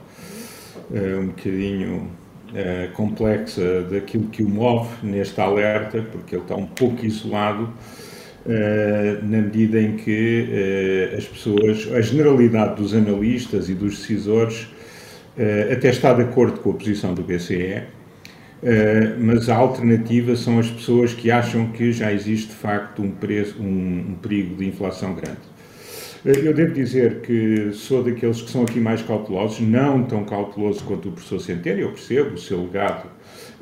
[0.90, 2.10] uh, um bocadinho
[2.50, 9.24] uh, complexa daquilo que o move neste alerta, porque ele está um pouco isolado uh,
[9.24, 14.68] na medida em que uh, as pessoas, a generalidade dos analistas e dos decisores
[15.70, 17.84] até está de acordo com a posição do BCE,
[19.20, 23.54] mas a alternativa são as pessoas que acham que já existe de facto um, preço,
[23.62, 25.38] um perigo de inflação grande.
[26.28, 31.08] Eu devo dizer que sou daqueles que são aqui mais cautelosos, não tão cauteloso quanto
[31.08, 33.08] o professor Centeno, eu percebo, o seu legado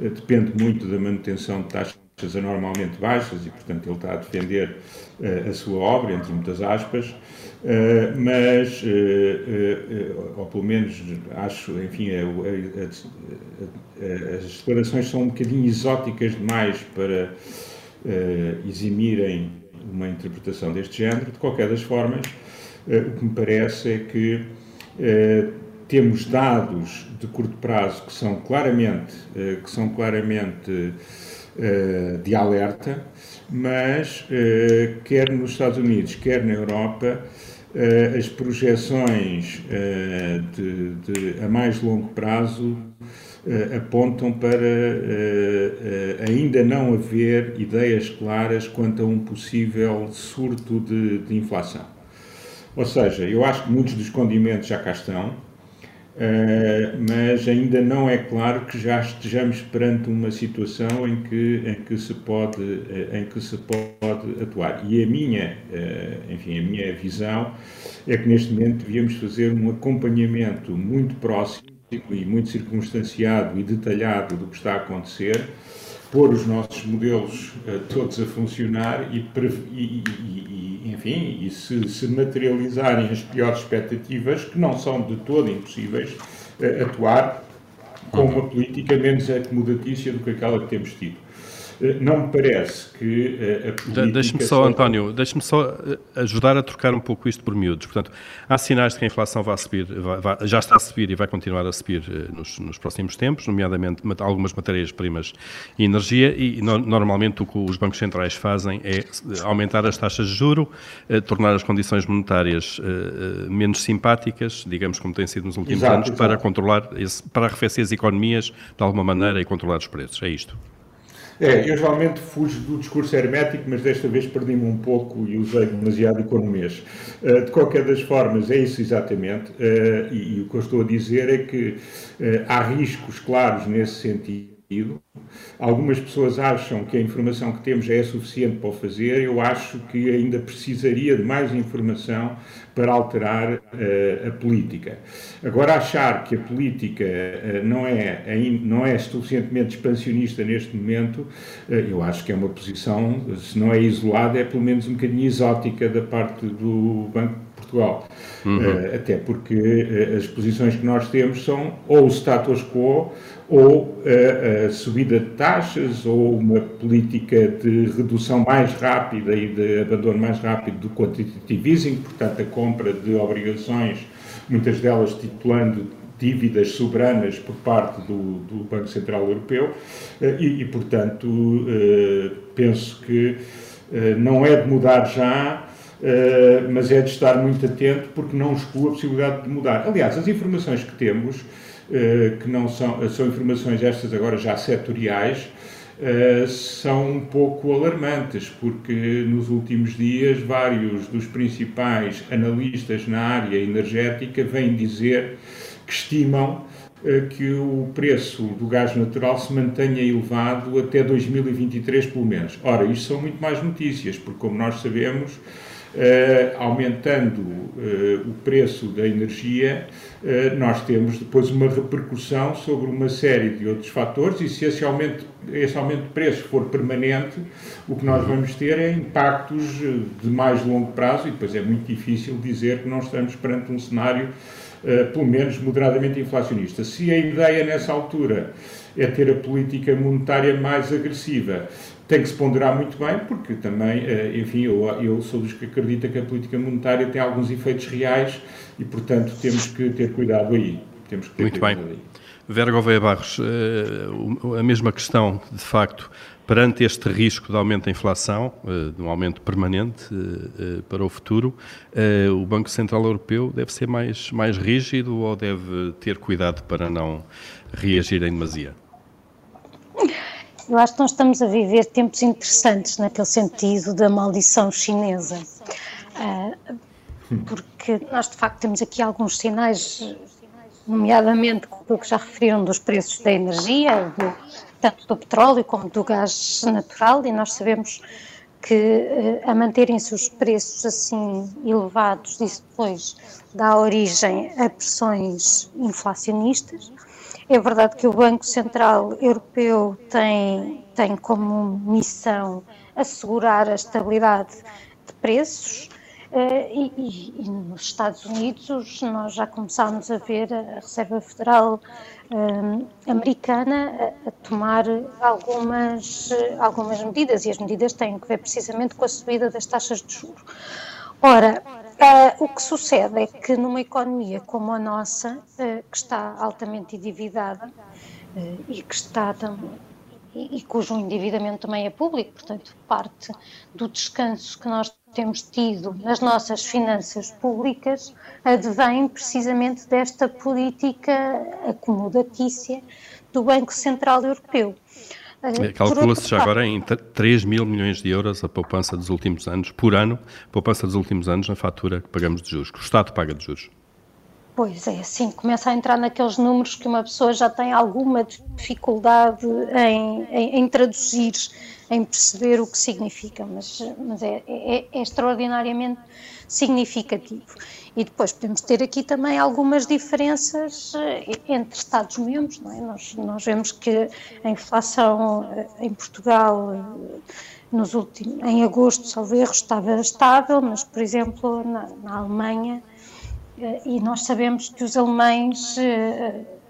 [0.03, 4.79] eh, depende muito da manutenção de taxas anormalmente baixas e, portanto, ele está a defender
[5.21, 7.15] uh, a sua obra, entre muitas aspas,
[8.17, 8.83] mas,
[10.37, 11.03] ou pelo menos
[11.37, 12.85] acho, enfim, a, a,
[14.03, 17.33] a, as declarações são um bocadinho exóticas demais para
[18.67, 19.53] eximirem
[19.93, 21.31] uma interpretação deste género.
[21.31, 22.46] De qualquer das formas, eh,
[22.87, 24.45] o que me parece é que
[24.99, 25.49] eh,
[25.89, 30.93] temos dados de curto prazo que são claramente, eh, que são claramente
[32.23, 33.03] de alerta,
[33.49, 34.27] mas
[35.05, 37.23] quer nos Estados Unidos, quer na Europa,
[38.15, 39.63] as projeções
[40.53, 42.77] de, de, a mais longo prazo
[43.75, 44.59] apontam para
[46.29, 51.96] ainda não haver ideias claras quanto a um possível surto de, de inflação.
[52.77, 55.35] Ou seja, eu acho que muitos dos condimentos já cá estão,
[56.17, 61.75] Uh, mas ainda não é claro que já estejamos perante uma situação em que, em
[61.85, 64.83] que, se, pode, uh, em que se pode atuar.
[64.89, 67.53] E a minha, uh, enfim, a minha visão
[68.09, 74.39] é que neste momento devíamos fazer um acompanhamento muito próximo e muito circunstanciado e detalhado
[74.39, 75.39] do que está a acontecer,
[76.11, 77.53] pôr os nossos modelos
[77.91, 79.19] todos a funcionar e,
[79.71, 85.51] e, e enfim, e se, se materializarem as piores expectativas, que não são de todo
[85.51, 87.45] impossíveis, uh, atuar
[88.11, 91.17] com uma política menos acomodatícia do que aquela que temos tido.
[91.81, 94.07] Eh, não me parece que eh, a política...
[94.07, 97.87] Deixe-me só, António, deixe-me só eh, ajudar a trocar um pouco isto por miúdos.
[97.87, 98.11] Portanto,
[98.49, 101.15] há sinais de que a inflação vai subir, vai, vai, já está a subir e
[101.15, 105.33] vai continuar a subir nos, nos próximos tempos, nomeadamente algumas matérias-primas
[105.79, 109.05] e energia, e no, normalmente o que os bancos centrais fazem é
[109.43, 110.71] aumentar as taxas de juro,
[111.27, 112.81] tornar as condições monetárias
[113.49, 116.19] menos simpáticas, digamos como tem sido nos últimos exato, anos, exato.
[116.19, 120.23] para controlar, esse, para arrefecer as economias de alguma maneira e controlar os preços.
[120.23, 120.57] É isto.
[121.41, 125.67] É, eu geralmente fujo do discurso hermético, mas desta vez perdi-me um pouco e usei
[125.67, 126.83] demasiado economês.
[127.23, 130.81] Uh, de qualquer das formas, é isso exatamente, uh, e, e, o que eu estou
[130.81, 131.77] a dizer é que
[132.21, 134.57] uh, há riscos claros nesse sentido
[135.61, 139.23] Algumas pessoas acham que a informação que temos já é suficiente para o fazer.
[139.23, 142.37] Eu acho que ainda precisaria de mais informação
[142.77, 144.99] para alterar uh, a política.
[145.43, 148.23] Agora, achar que a política uh, não, é,
[148.61, 151.27] não é suficientemente expansionista neste momento,
[151.71, 154.93] uh, eu acho que é uma posição, se não é isolada, é pelo menos um
[154.93, 158.09] bocadinho exótica da parte do Banco Portugal.
[158.45, 158.95] Uhum.
[158.95, 163.13] até porque as posições que nós temos são ou o status quo
[163.49, 169.81] ou a, a, subida de taxas, ou uma política de redução mais rápida e de
[169.81, 173.99] abandono mais rápido do quantitative easing, portanto, a compra de obrigações,
[174.49, 175.87] muitas delas titulando
[176.19, 179.75] dívidas soberanas por parte do, do Banco Central Europeu,
[180.21, 183.37] eh, e, e portanto, eh, penso que
[183.93, 185.66] eh, não é de mudar já.
[186.71, 189.87] Mas é de estar muito atento porque não exclui a possibilidade de mudar.
[189.87, 191.43] Aliás, as informações que temos
[191.93, 195.49] eh, que não são, são informações estas agora já setoriais,
[196.03, 198.93] eh, são um pouco alarmantes, porque
[199.29, 205.39] nos últimos dias vários dos principais analistas na área energética vêm dizer
[205.87, 206.65] que estimam
[207.05, 212.59] eh, que o preço do gás natural se mantenha elevado até 2023, pelo menos.
[212.65, 215.66] Ora, isto são muito mais notícias, porque, como nós sabemos, Uh,
[216.59, 219.87] aumentando uh, o preço da energia,
[220.23, 224.85] uh, nós temos depois uma repercussão sobre uma série de outros fatores e se esse
[224.85, 227.41] aumento, esse aumento de preços for permanente,
[227.89, 231.87] o que nós vamos ter é impactos de mais longo prazo e depois é muito
[231.87, 234.29] difícil dizer que não estamos perante um cenário,
[235.13, 236.85] pelo menos, moderadamente inflacionista.
[236.85, 238.53] Se a ideia nessa altura
[238.97, 241.69] é ter a política monetária mais agressiva,
[242.09, 245.65] tem que se ponderar muito bem, porque também, eh, enfim, eu, eu sou dos que
[245.65, 248.41] acredita que a política monetária tem alguns efeitos reais
[248.79, 250.81] e, portanto, temos que ter cuidado aí.
[251.09, 251.77] Temos que ter muito bem.
[251.77, 251.99] Aí.
[252.49, 256.09] Vera Gouveia Barros, eh, a mesma questão, de facto,
[256.47, 260.05] perante este risco de aumento da inflação, eh, de um aumento permanente
[260.89, 261.57] para o futuro,
[262.33, 267.25] o Banco Central Europeu deve ser mais, mais rígido ou deve ter cuidado para não
[267.75, 268.86] reagir em demasia?
[270.69, 275.41] Eu acho que nós estamos a viver tempos interessantes naquele sentido da maldição chinesa,
[276.17, 276.53] ah,
[277.47, 280.17] porque nós de facto temos aqui alguns sinais,
[280.87, 284.35] nomeadamente o que já referiram dos preços da energia, do,
[284.81, 288.03] tanto do petróleo como do gás natural, e nós sabemos
[288.61, 293.17] que ah, a manterem-se os preços assim elevados, isso depois
[293.55, 296.91] dá origem a pressões inflacionistas.
[297.49, 302.65] É verdade que o Banco Central Europeu tem, tem como missão
[302.97, 304.57] assegurar a estabilidade
[305.07, 305.89] de preços.
[306.33, 311.81] Uh, e, e, nos Estados Unidos nós já começámos a ver a Reserva Federal
[312.33, 313.93] uh, americana
[314.27, 314.85] a, a, tomar
[315.21, 320.03] algumas, algumas medidas e as medidas têm que ver precisamente com a subida das taxas
[320.03, 320.43] de juros.
[321.23, 321.63] Ora,
[322.01, 326.97] uh, o que sucede é que numa economia como a nossa, uh, que está altamente
[326.97, 327.73] endividada
[328.37, 329.35] uh, e que está
[330.35, 333.33] e, e cujo endividamento também é público, portanto, parte
[333.75, 341.13] do descanso que nós temos tido nas nossas finanças públicas advém precisamente desta política
[341.67, 342.83] acomodatícia
[343.33, 344.75] do Banco Central Europeu.
[345.49, 349.71] É, calcula-se já agora em 3 mil milhões de euros a poupança dos últimos anos,
[349.71, 350.19] por ano,
[350.51, 353.45] poupança dos últimos anos na fatura que pagamos de juros, que o Estado paga de
[353.45, 353.71] juros.
[354.57, 359.47] Pois é, sim, começa a entrar naqueles números que uma pessoa já tem alguma dificuldade
[359.47, 361.35] em, em, em traduzir,
[361.91, 366.01] em perceber o que significa, mas, mas é, é, é extraordinariamente
[366.49, 367.45] significativo.
[367.95, 372.81] E depois podemos ter aqui também algumas diferenças eh, entre Estados-membros, é?
[372.81, 374.09] Nós, nós vemos que
[374.43, 377.21] a inflação eh, em Portugal eh,
[377.71, 382.83] nos últimos, em agosto, salvo erro, estava estável, mas, por exemplo, na, na Alemanha,
[383.85, 385.77] e nós sabemos que os alemães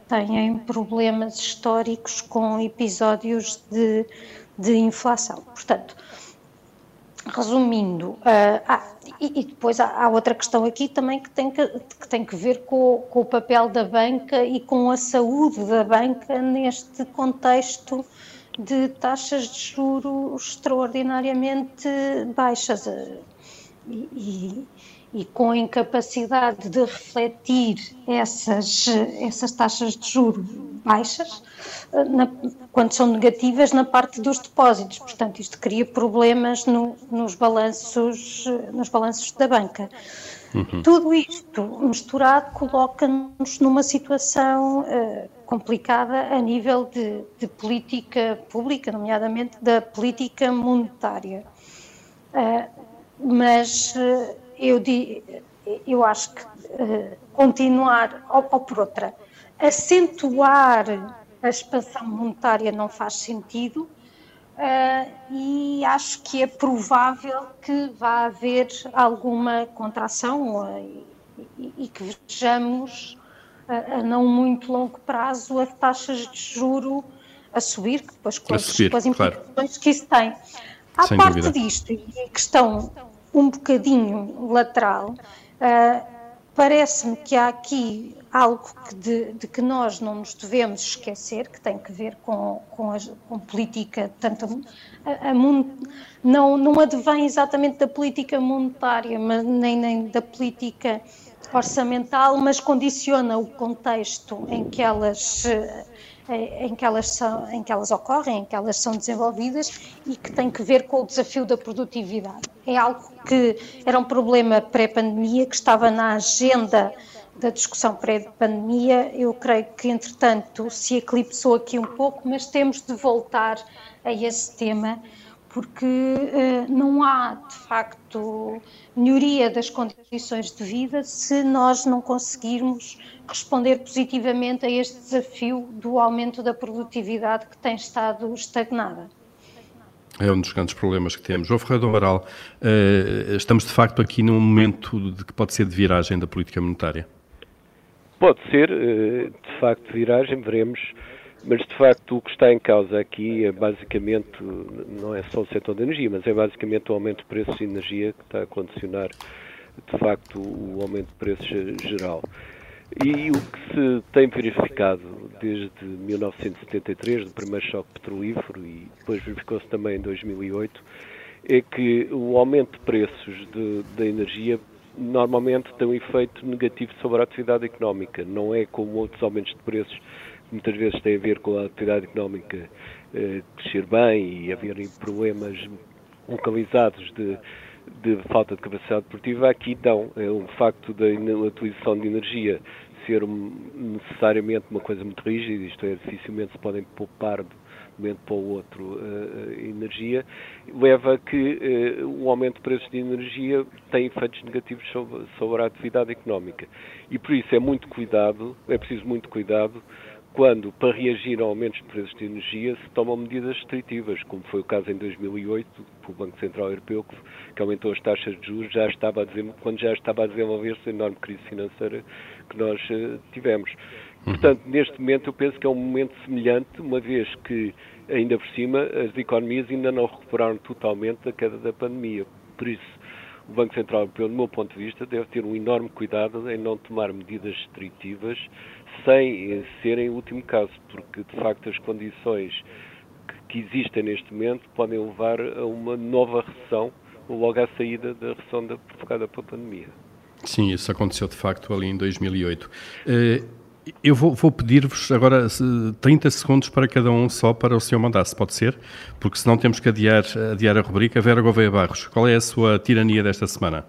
[0.09, 4.07] têm problemas históricos com episódios de
[4.59, 5.43] de inflação.
[5.43, 5.97] Portanto,
[7.27, 8.83] resumindo, uh,
[9.21, 12.37] e, e, depois há, há, outra questão aqui também que tem que, que, tem que
[12.37, 18.05] ver com, com, o papel da banca e com a saúde da banca neste contexto
[18.59, 21.89] de taxas de juros extraordinariamente
[22.35, 22.87] baixas
[23.89, 24.67] e,
[25.17, 28.87] e com a incapacidade de refletir essas,
[29.19, 30.47] essas taxas de juros
[30.85, 31.43] baixas
[32.11, 32.31] na,
[32.71, 34.99] quando são negativas na parte dos depósitos.
[34.99, 38.45] Portanto, isto cria problemas no, nos, balanços,
[38.75, 39.89] nos balanços da banca.
[40.55, 40.83] Uhum.
[40.83, 49.57] Tudo isto misturado coloca-nos numa situação uh, complicada a nível de, de, política pública, nomeadamente
[49.63, 51.43] da política monetária.
[52.35, 52.87] Uh,
[53.19, 54.83] mas uh, eu,
[55.87, 56.43] eu acho que
[57.33, 59.15] continuar, ou, ou por outra,
[59.59, 60.87] acentuar
[61.43, 63.89] a expansão monetária não faz sentido
[64.57, 71.05] uh, e acho que é provável que vá haver alguma contração uh,
[71.59, 73.19] e, e, que vejamos
[73.69, 77.05] uh, a não muito longo prazo as taxas de juro
[77.53, 79.81] a subir, depois com, as, subir, com as implicações claro.
[79.81, 80.35] que isso tem.
[80.97, 81.53] À Sem parte dúvida.
[81.53, 82.91] disto, e a questão
[83.37, 85.15] um bocadinho lateral,
[86.55, 91.61] parece-me que há aqui algo que de, de, que nós não nos devemos esquecer, que
[91.61, 92.97] tem que ver com, com, a,
[93.29, 94.63] com política, tanto
[95.05, 95.35] a, a,
[96.25, 101.01] não, não advém exatamente da política monetária, mas nem, nem da política
[101.53, 105.45] orçamental, mas condiciona o contexto em que elas
[106.35, 110.33] em que elas são, em que elas ocorrem, em que elas são desenvolvidas e que
[110.33, 112.43] tem que ver com o desafio da produtividade.
[112.67, 116.93] É algo que era um problema pré-pandemia que estava na agenda
[117.39, 119.13] da discussão pré-pandemia.
[119.15, 123.59] Eu creio que, entretanto, se eclipsou aqui um pouco, mas temos de voltar
[124.05, 125.03] a esse tema,
[125.49, 128.61] porque uh, não há, de facto,
[128.97, 135.99] melhoria das condições de vida se nós não conseguirmos responder positivamente a este desafio do
[135.99, 139.09] aumento da produtividade que tem estado estagnada.
[140.19, 141.47] É um dos grandes problemas que temos.
[141.47, 142.27] João Ferreira do Amaral,
[142.63, 146.59] uh, estamos de facto aqui num momento de que pode ser de viragem da política
[146.61, 147.07] monetária?
[148.19, 150.81] Pode ser, eh, de facto, viragem, veremos,
[151.47, 154.43] mas de facto o que está em causa aqui é basicamente,
[155.01, 157.65] não é só o setor da energia, mas é basicamente o aumento de preços de
[157.65, 161.49] energia que está a condicionar, de facto, o aumento de preços
[161.83, 162.23] geral.
[163.05, 169.67] E o que se tem verificado desde 1973, do primeiro choque petrolífero, e depois verificou-se
[169.69, 170.83] também em 2008,
[171.49, 173.49] é que o aumento de preços
[173.97, 174.59] da energia
[174.99, 178.25] normalmente tem um efeito negativo sobre a atividade económica.
[178.25, 180.01] Não é como outros aumentos de preços
[180.51, 182.69] muitas vezes têm a ver com a atividade económica
[183.15, 185.59] eh, crescer bem e haverem problemas
[186.29, 187.39] localizados de,
[188.03, 189.51] de falta de capacidade produtiva.
[189.51, 190.11] Aqui, não.
[190.17, 192.61] É o facto da utilização de energia
[193.07, 197.45] ser necessariamente uma coisa muito rígida, isto é, dificilmente se podem poupar
[197.99, 200.25] momento para o outro uh, energia,
[200.75, 201.59] leva a que
[202.03, 206.67] uh, o aumento de preços de energia tem efeitos negativos sobre, sobre a atividade económica.
[207.11, 209.83] E por isso é muito cuidado, é preciso muito cuidado
[210.37, 214.61] quando, para reagir a aumentos de preços de energia, se tomam medidas restritivas, como foi
[214.61, 215.67] o caso em 2008,
[216.07, 217.05] o Banco Central Europeu,
[217.55, 219.27] que, aumentou as taxas de juros, já estava a
[219.63, 222.05] quando já estava a desenvolver-se a enorme crise financeira
[222.51, 223.73] que nós uh, tivemos.
[224.25, 227.75] Portanto, neste momento eu penso que é um momento semelhante, uma vez que,
[228.11, 232.27] ainda por cima, as economias ainda não recuperaram totalmente da queda da pandemia.
[232.59, 232.99] Por isso,
[233.49, 236.59] o Banco Central Europeu, do meu ponto de vista, deve ter um enorme cuidado em
[236.59, 238.39] não tomar medidas restritivas
[239.05, 242.53] sem serem o último caso, porque, de facto, as condições
[243.49, 246.93] que existem neste momento podem levar a uma nova recessão
[247.29, 249.89] logo à saída da recessão provocada pela pandemia.
[250.45, 252.71] Sim, isso aconteceu de facto ali em 2008.
[254.03, 255.47] Eu vou, vou pedir-vos agora
[256.01, 258.77] 30 segundos para cada um só para o senhor mandar, se pode ser,
[259.21, 261.21] porque senão temos que adiar, adiar a rubrica.
[261.21, 263.85] Vera Gouveia Barros, qual é a sua tirania desta semana?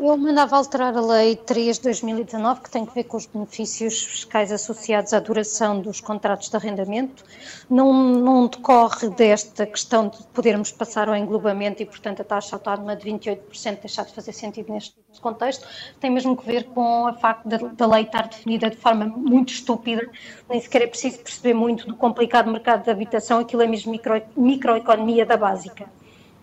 [0.00, 4.04] Eu mandava alterar a Lei 3 de 2019, que tem que ver com os benefícios
[4.04, 7.24] fiscais associados à duração dos contratos de arrendamento.
[7.68, 12.94] Não, não decorre desta questão de podermos passar ao englobamento e, portanto, a taxa autónoma
[12.94, 15.66] de 28% deixar de fazer sentido neste contexto.
[15.98, 19.52] Tem mesmo que ver com o facto da, da lei estar definida de forma muito
[19.52, 20.08] estúpida.
[20.48, 23.40] Nem sequer é preciso perceber muito do complicado mercado de habitação.
[23.40, 25.98] Aquilo é mesmo micro, microeconomia da básica.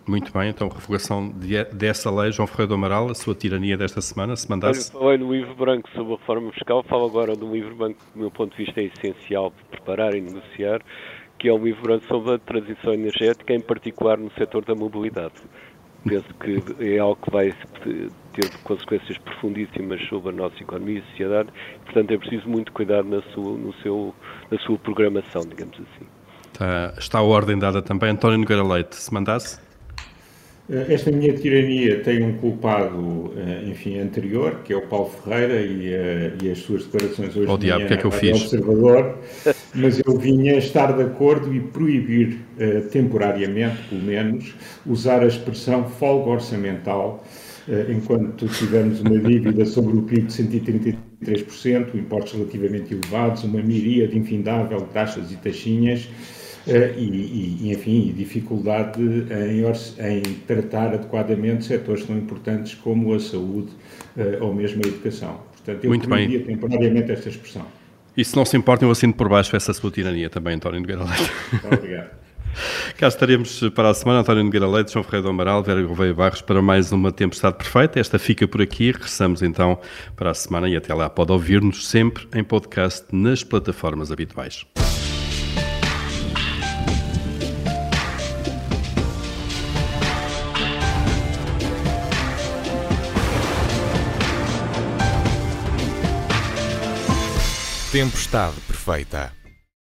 [0.06, 4.00] Muito bem, então revogação de, dessa lei, João Ferreira do Amaral, a sua tirania desta
[4.00, 4.94] semana, se mandasse...
[4.94, 7.98] Eu falei no livro branco sobre a reforma fiscal, falo agora de um livro branco
[7.98, 10.80] que, do meu ponto de vista, é essencial para preparar e negociar,
[11.40, 15.34] que é um livro sobre a transição energética, em particular no setor da mobilidade.
[16.06, 17.52] Penso que é algo que vai
[18.32, 21.48] ter consequências profundíssimas sobre a nossa economia e sociedade,
[21.84, 24.14] portanto é preciso muito cuidado na sua, no seu,
[24.48, 26.06] na sua programação, digamos assim.
[26.52, 28.10] Está, está a ordem dada também.
[28.10, 29.65] António Nogueira Leite, se mandasse?
[30.68, 35.60] Eh, esta minha tirania tem um culpado, eh, enfim, anterior, que é o Paulo Ferreira
[35.60, 38.42] e, eh, e as suas declarações hoje oh, diabo, que é que eu fiz?
[38.42, 39.18] Observador,
[39.74, 42.38] mas eu vinha estar de acordo e proibir
[42.90, 44.54] temporariamente, pelo menos,
[44.86, 47.24] usar a expressão folga orçamental
[47.90, 54.78] enquanto tivermos uma dívida sobre o PIB de 133%, impostos relativamente elevados, uma miríade infindável
[54.78, 56.08] de taxas e taxinhas,
[56.66, 63.72] e, e, enfim, dificuldade em, em, tratar adequadamente setores tão importantes como a saúde
[64.16, 65.40] eh, ou mesmo a educação.
[65.52, 66.40] Portanto, eu Muito bem.
[66.42, 67.66] temporariamente esta expressão.
[68.16, 71.04] E se não se importa, eu assino por baixo essa sua tirania também, António Nogueira
[71.04, 71.32] Leite.
[71.52, 72.10] Muito obrigado.
[72.96, 76.40] Cá estaremos para a semana, António Nogueira Leite, João Ferreira do Amaral, Vera Gouveia Barros,
[76.40, 78.00] para mais uma Tempestade Perfeita.
[78.00, 79.78] Esta fica por aqui, regressamos então
[80.14, 84.66] para a semana e até lá pode ouvir-nos sempre em podcast nas plataformas habituais.
[97.96, 99.32] Tempestade perfeita.